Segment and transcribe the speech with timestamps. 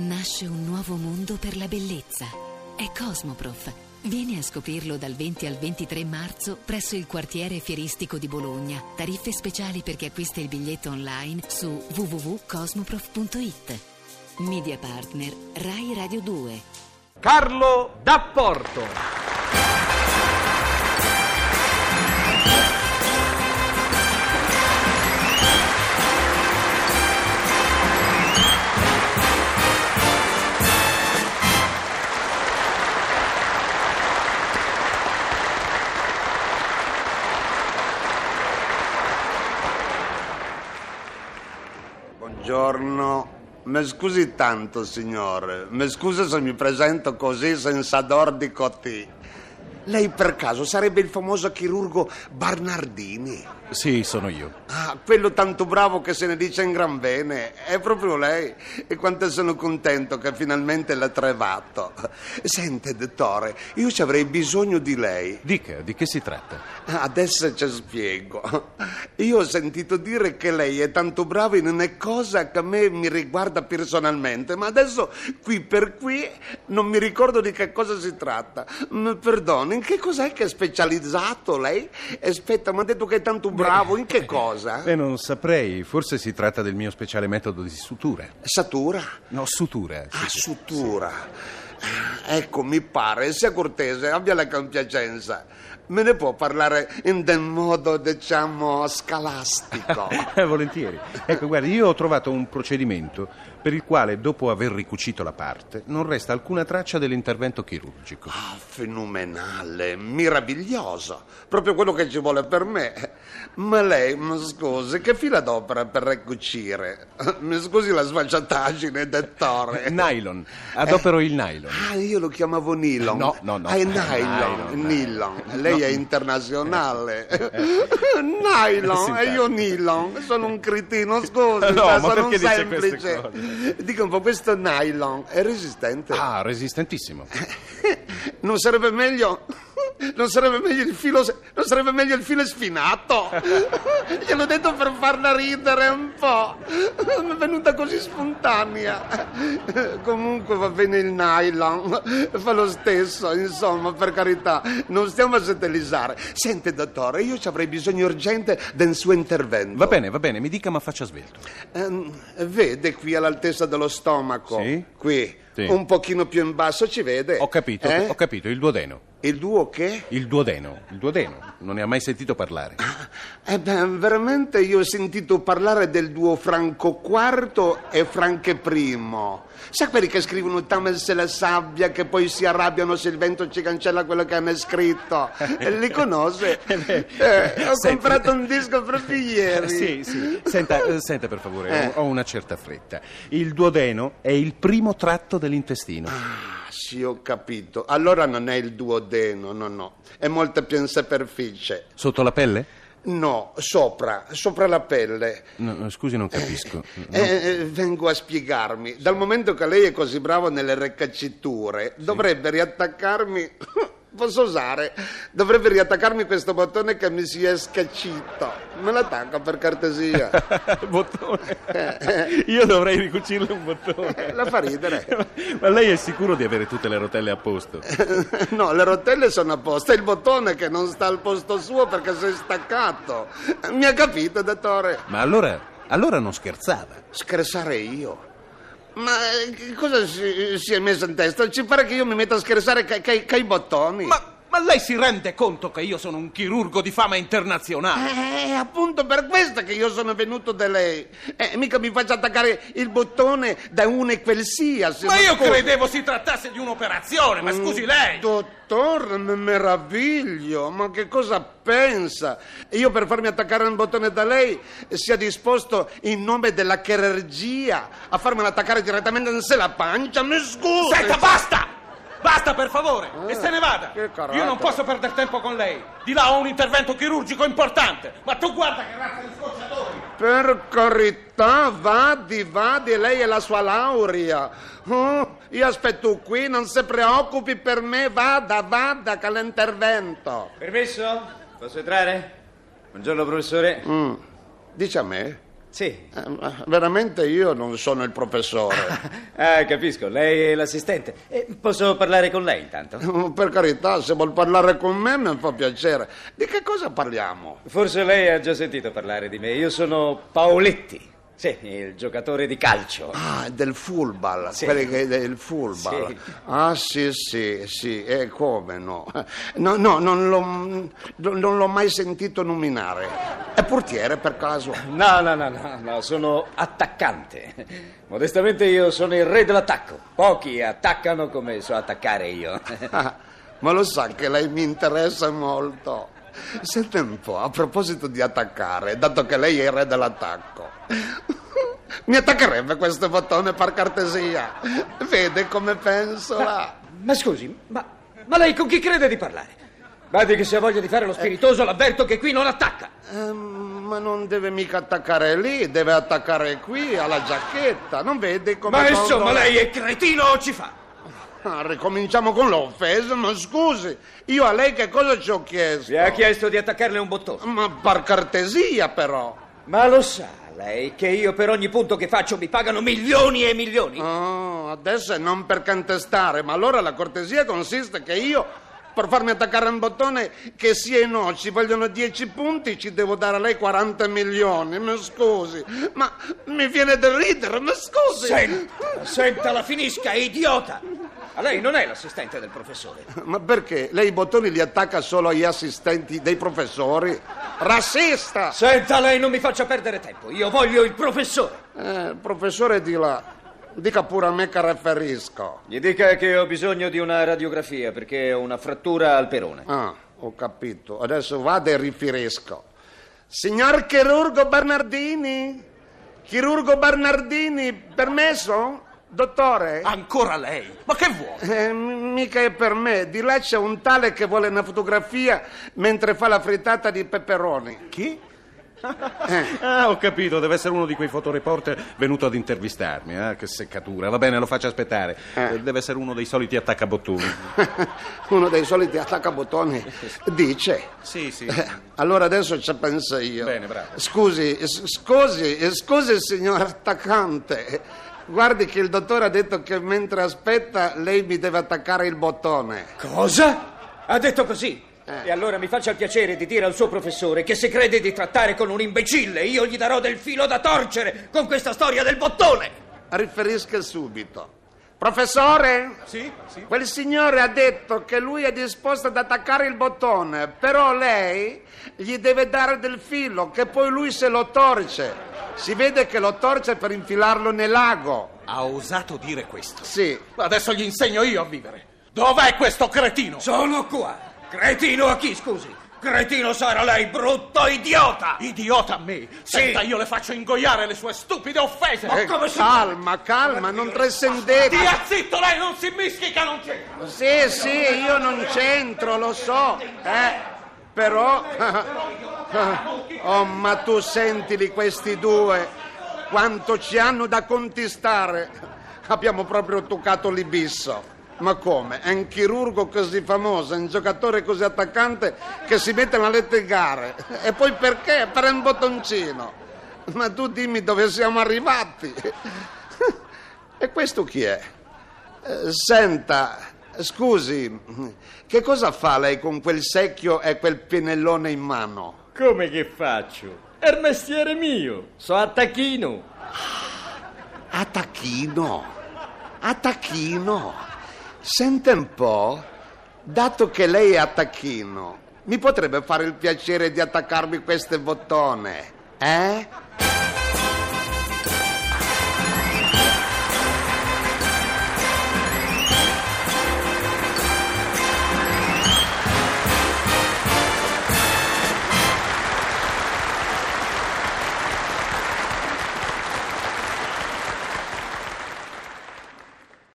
[0.00, 2.26] nasce un nuovo mondo per la bellezza.
[2.74, 3.72] È Cosmoprof.
[4.02, 8.82] Vieni a scoprirlo dal 20 al 23 marzo presso il quartiere fieristico di Bologna.
[8.96, 13.78] Tariffe speciali per chi acquista il biglietto online su www.cosmoprof.it.
[14.38, 16.60] Media partner Rai Radio 2.
[17.20, 19.19] Carlo D'Apporto.
[42.50, 43.28] Buongiorno.
[43.66, 45.68] Mi scusi tanto, signore.
[45.68, 49.06] Mi scusi se mi presento così senza dor di cotì.
[49.90, 53.44] Lei per caso sarebbe il famoso chirurgo Barnardini?
[53.70, 54.62] Sì, sono io.
[54.66, 57.54] Ah, quello tanto bravo che se ne dice in gran bene.
[57.64, 58.54] È proprio lei.
[58.86, 61.92] E quanto sono contento che finalmente l'ha trovato.
[62.42, 65.40] Sente, dottore, io ci avrei bisogno di lei.
[65.42, 66.60] Dica, di che si tratta?
[66.84, 68.74] Adesso ci spiego.
[69.16, 72.88] Io ho sentito dire che lei è tanto brava in una cosa che a me
[72.90, 75.10] mi riguarda personalmente, ma adesso
[75.42, 76.28] qui per qui
[76.70, 78.66] non mi ricordo di che cosa si tratta.
[78.90, 81.88] Mi perdoni, in che cos'è che è specializzato lei?
[82.22, 84.78] Aspetta, mi ha detto che è tanto bravo, in che cosa?
[84.78, 85.82] Beh, non saprei.
[85.82, 88.26] Forse si tratta del mio speciale metodo di sutura.
[88.42, 89.02] Satura?
[89.28, 90.06] No, sutura.
[90.10, 91.10] Ah, sutura.
[92.26, 95.46] Ecco, mi pare, sia cortese, abbia la compiacenza.
[95.90, 100.08] Me ne può parlare in del modo, diciamo, scalastico?
[100.34, 100.98] Eh, Volentieri.
[101.26, 103.28] Ecco, guardi, io ho trovato un procedimento
[103.60, 108.28] per il quale, dopo aver ricucito la parte, non resta alcuna traccia dell'intervento chirurgico.
[108.30, 113.10] Ah, fenomenale, meraviglioso, proprio quello che ci vuole per me.
[113.54, 117.08] Ma lei, mi scusi, che fila d'opera per ricucire?
[117.40, 119.90] Mi scusi la sfacciataggine, dottore.
[119.90, 120.46] Nylon.
[120.74, 121.70] Adopero il nylon.
[121.90, 123.18] Ah, io lo chiamavo nylon.
[123.18, 123.68] No, no, no.
[123.68, 124.86] Ah, è Eh, nylon, nylon.
[124.86, 125.42] nylon.
[125.60, 127.26] Lei è internazionale.
[128.20, 130.22] nylon, e io nylon.
[130.26, 133.76] Sono un cretino, scusi, No, sono un semplice.
[133.78, 136.12] Dica un po', questo nylon è resistente?
[136.12, 137.26] Ah, resistentissimo.
[138.40, 139.46] Non sarebbe meglio.
[140.14, 141.24] Non sarebbe meglio il filo.
[141.54, 143.30] Non sarebbe meglio il filo sfinato.
[144.26, 146.56] Gliel'ho detto per farla ridere un po'.
[147.22, 149.28] Mi è venuta così spontanea.
[150.02, 152.28] Comunque va bene il nylon.
[152.32, 154.62] Fa lo stesso, insomma, per carità.
[154.86, 156.16] Non stiamo a satellizare.
[156.32, 159.76] Sente, dottore, io ci avrei bisogno urgente del suo intervento.
[159.76, 161.40] Va bene, va bene, mi dica ma faccia svelto.
[161.72, 162.10] Ehm,
[162.46, 164.60] vede qui all'altezza dello stomaco?
[164.62, 164.84] Sì?
[164.96, 165.36] Qui.
[165.52, 165.66] Sì.
[165.68, 167.38] Un pochino più in basso ci vede?
[167.38, 168.06] Ho capito, Eh?
[168.08, 169.08] ho capito, il duodeno.
[169.22, 170.04] Il duo che?
[170.08, 171.54] Il duodeno, il duodeno.
[171.58, 172.76] Non ne ha mai sentito parlare.
[173.44, 178.98] Eh beh, veramente io ho sentito parlare del duo Franco IV e Franche I.
[179.68, 183.48] Sa quelli che scrivono Tamels e la sabbia, che poi si arrabbiano se il vento
[183.50, 185.30] ci cancella quello che hanno scritto?
[185.58, 186.58] Eh, Li conosce?
[186.66, 189.68] beh, Eh, ho senti- comprato un disco proprio ieri.
[189.68, 190.40] Sì, sì.
[190.44, 191.86] Senta, eh, senta per favore, Eh.
[191.94, 193.00] ho ho una certa fretta.
[193.28, 196.08] Il duodeno è il primo tratto dell'intestino.
[196.08, 197.84] Ah, sì, ho capito.
[197.84, 199.94] Allora non è il duodeno, no, no.
[200.18, 201.86] È molto più in superficie.
[201.94, 202.78] Sotto la pelle?
[203.02, 205.44] No, sopra, sopra la pelle.
[205.56, 206.82] No, no, scusi, non capisco.
[206.94, 207.04] No.
[207.10, 208.96] Eh, eh, vengo a spiegarmi.
[208.98, 213.50] Dal momento che lei è così bravo nelle recacciture, dovrebbe riattaccarmi.
[214.16, 214.92] Posso usare?
[215.30, 218.52] Dovrebbe riattaccarmi questo bottone che mi si è scaccito.
[218.80, 220.30] Me l'attacca per cortesia.
[220.88, 221.56] bottone.
[222.46, 224.32] Io dovrei ricucirle un bottone.
[224.32, 225.06] La fa ridere.
[225.60, 227.80] Ma lei è sicuro di avere tutte le rotelle a posto?
[228.50, 231.86] No, le rotelle sono a posto, è il bottone che non sta al posto suo
[231.86, 233.28] perché si è staccato.
[233.72, 234.98] Mi ha capito, dottore?
[235.06, 236.96] Ma allora, allora non scherzava.
[237.10, 238.28] Scherzare io?
[238.94, 239.12] Ma
[239.42, 241.48] eh, cosa si, si è messo in testa?
[241.48, 244.04] Ci pare che io mi metta a scherzare che i bottoni?
[244.04, 248.10] Ma, ma lei si rende conto che io sono un chirurgo di fama internazionale?
[248.10, 251.06] Eh, È appunto per questo che io sono venuto da lei.
[251.36, 255.06] Eh, mica mi faccio attaccare il bottone da uno e qualsiasi.
[255.06, 255.50] Ma io scusi.
[255.50, 258.18] credevo si trattasse di un'operazione, ma scusi lei.
[258.18, 262.38] Dottor, mi meraviglio, ma che cosa pensa?
[262.70, 264.58] Io per farmi attaccare un bottone da lei
[264.88, 270.22] sia disposto in nome della chirurgia a farmelo attaccare direttamente in sé la pancia?
[270.22, 270.94] Mi scusi!
[270.94, 271.78] Senta, basta!
[272.20, 273.92] Basta, per favore, e se ne vada.
[273.92, 274.38] che carattere.
[274.38, 275.82] Io non posso perdere tempo con lei.
[276.04, 278.12] Di là ho un intervento chirurgico importante.
[278.24, 280.02] Ma tu guarda che razza di scocciatori.
[280.16, 284.50] Per carità, vadi, vadi, lei è la sua laurea.
[284.88, 290.50] Oh, io aspetto qui, non si preoccupi per me, vada, vada, che l'intervento.
[290.58, 291.38] Permesso?
[291.58, 292.38] Posso entrare?
[292.90, 293.82] Buongiorno professore.
[293.86, 294.14] Mm,
[294.74, 295.48] dice a me.
[295.70, 295.84] Sì.
[295.86, 296.24] Eh,
[296.66, 299.28] veramente io non sono il professore.
[299.40, 301.14] Ah, capisco, lei è l'assistente.
[301.28, 302.98] Eh, posso parlare con lei intanto?
[303.32, 306.06] per carità, se vuol parlare con me mi fa piacere.
[306.34, 307.60] Di che cosa parliamo?
[307.66, 309.52] Forse lei ha già sentito parlare di me.
[309.52, 311.08] Io sono Paoletti.
[311.36, 313.12] Sì, il giocatore di calcio.
[313.14, 314.66] Ah, del fullball, Sì.
[314.66, 316.08] quelli che del fullball.
[316.08, 316.16] Sì.
[316.44, 319.06] Ah, sì, sì, sì, e come no?
[319.54, 320.59] No, no, non l'ho,
[321.16, 323.08] non l'ho mai sentito nominare.
[323.54, 324.74] È portiere per caso?
[324.90, 327.54] No, no, no, no, no, sono attaccante.
[328.08, 329.98] Modestamente io sono il re dell'attacco.
[330.14, 332.60] Pochi attaccano come so attaccare io.
[332.90, 333.16] Ah,
[333.60, 336.08] ma lo sa che lei mi interessa molto.
[336.62, 340.68] Senta un po', a proposito di attaccare, dato che lei è il re dell'attacco,
[342.04, 344.52] mi attaccherebbe questo bottone per cortesia?
[345.08, 346.74] Vede come pensola?
[347.02, 347.84] Ma scusi, ma,
[348.26, 349.48] ma lei con chi crede di parlare?
[350.10, 352.90] Badi che se ha voglia di fare lo spiritoso, l'avverto che qui non attacca.
[353.12, 358.02] Ehm, ma non deve mica attaccare lì, deve attaccare qui, alla giacchetta.
[358.02, 358.76] Non vede come...
[358.76, 360.72] Ma quando- insomma, lei è cretino o ci fa?
[361.42, 363.96] Ah, ricominciamo con l'offesa, ma scusi,
[364.26, 365.92] io a lei che cosa ci ho chiesto?
[365.92, 367.44] Mi ha chiesto di attaccarle un bottone.
[367.44, 369.36] Ma per cortesia però.
[369.64, 373.54] Ma lo sa lei che io per ogni punto che faccio mi pagano milioni e
[373.54, 374.00] milioni?
[374.00, 378.44] Oh, adesso è non per contestare, ma allora la cortesia consiste che io,
[378.92, 383.14] per farmi attaccare un bottone che sia e no, ci vogliono 10 punti, ci devo
[383.14, 385.64] dare a lei 40 milioni, mi scusi.
[385.94, 386.12] Ma
[386.46, 388.26] mi viene da ridere, mi scusi.
[388.26, 390.80] Senta, senta, la finisca, idiota!
[391.34, 393.04] A lei non è l'assistente del professore.
[393.22, 393.88] Ma perché?
[393.92, 397.18] Lei i bottoni li attacca solo agli assistenti dei professori?
[397.58, 398.50] Rassista!
[398.52, 400.30] Senta, lei non mi faccia perdere tempo.
[400.30, 401.68] Io voglio il professore.
[401.76, 403.22] Eh, il professore di là,
[403.74, 405.60] dica pure a me che riferisco.
[405.66, 409.62] Gli dica che ho bisogno di una radiografia perché ho una frattura al perone.
[409.66, 411.00] Ah, ho capito.
[411.00, 412.64] Adesso vado e riferisco.
[413.26, 415.62] Signor chirurgo Bernardini?
[416.22, 418.84] Chirurgo Bernardini, permesso?
[419.12, 419.80] Dottore?
[419.82, 420.72] Ancora lei?
[420.84, 421.40] Ma che vuole?
[421.66, 423.10] Eh, m- mica è per me.
[423.10, 425.42] Di là c'è un tale che vuole una fotografia
[425.74, 427.88] mentre fa la frittata di peperoni.
[427.88, 428.20] Chi?
[429.60, 433.16] Ah, ho capito, deve essere uno di quei fotoreporter venuto ad intervistarmi.
[433.16, 434.08] Ah, che seccatura.
[434.08, 435.16] Va bene, lo faccio aspettare.
[435.34, 435.54] Eh.
[435.54, 437.24] Eh, Deve essere uno dei soliti attaccabottoni.
[438.30, 439.84] Uno dei soliti attaccabottoni
[440.26, 440.82] dice.
[441.00, 441.46] Sì, sì.
[441.46, 441.66] Eh,
[441.96, 443.44] Allora adesso ci penso io.
[443.44, 443.88] Bene, bravo.
[443.96, 447.80] Scusi, scusi, eh, scusi signor attaccante.
[448.26, 452.86] Guardi che il dottore ha detto che mentre aspetta lei mi deve attaccare il bottone.
[452.96, 454.04] Cosa?
[454.06, 454.80] Ha detto così?
[455.24, 458.12] E allora mi faccia il piacere di dire al suo professore che se crede di
[458.12, 462.16] trattare con un imbecille, io gli darò del filo da torcere con questa storia del
[462.16, 462.70] bottone.
[463.08, 464.58] Riferisca subito.
[465.00, 465.96] Professore?
[466.04, 466.62] Sì, sì.
[466.64, 471.62] Quel signore ha detto che lui è disposto ad attaccare il bottone, però lei
[471.96, 475.28] gli deve dare del filo, che poi lui se lo torce.
[475.54, 478.40] Si vede che lo torce per infilarlo nel lago.
[478.44, 479.84] Ha osato dire questo.
[479.84, 480.18] Sì.
[480.36, 481.86] Adesso gli insegno io a vivere.
[482.12, 483.38] Dov'è questo cretino?
[483.40, 484.29] Sono qua.
[484.50, 485.74] Cretino a chi, scusi?
[486.00, 488.36] Cretino sarà lei, brutto idiota!
[488.38, 489.28] Idiota a me!
[489.42, 492.06] Senta, io le faccio ingoiare le sue stupide offese!
[492.06, 494.74] Ma Eh, come si calma, calma, non trascendete.
[494.76, 497.06] Stia zitto, lei non si mischi che non c'entra!
[497.06, 497.68] Sì, sì,
[498.02, 500.40] io non c'entro, lo so, eh,
[500.92, 501.44] però...
[503.22, 505.68] Oh, ma tu sentili questi due,
[506.30, 508.50] quanto ci hanno da contestare.
[509.06, 511.04] Abbiamo proprio toccato l'ibisso.
[511.40, 512.00] Ma come?
[512.00, 515.34] È un chirurgo così famoso, è un giocatore così attaccante
[515.66, 517.14] che si mette a litigare.
[517.42, 518.28] E poi perché?
[518.32, 519.52] Per un bottoncino.
[520.12, 522.12] Ma tu dimmi dove siamo arrivati.
[523.82, 524.60] E questo chi è?
[525.42, 526.58] Eh, Senta,
[526.98, 527.80] scusi,
[528.46, 532.28] che cosa fa lei con quel secchio e quel pennellone in mano?
[532.36, 533.68] Come che faccio?
[533.78, 536.22] È il mestiere mio, so attacchino.
[537.70, 538.84] Attacchino,
[539.60, 540.89] attacchino.
[541.42, 542.62] Sente un po',
[543.22, 549.66] dato che lei è attacchino, mi potrebbe fare il piacere di attaccarmi questo bottone, eh?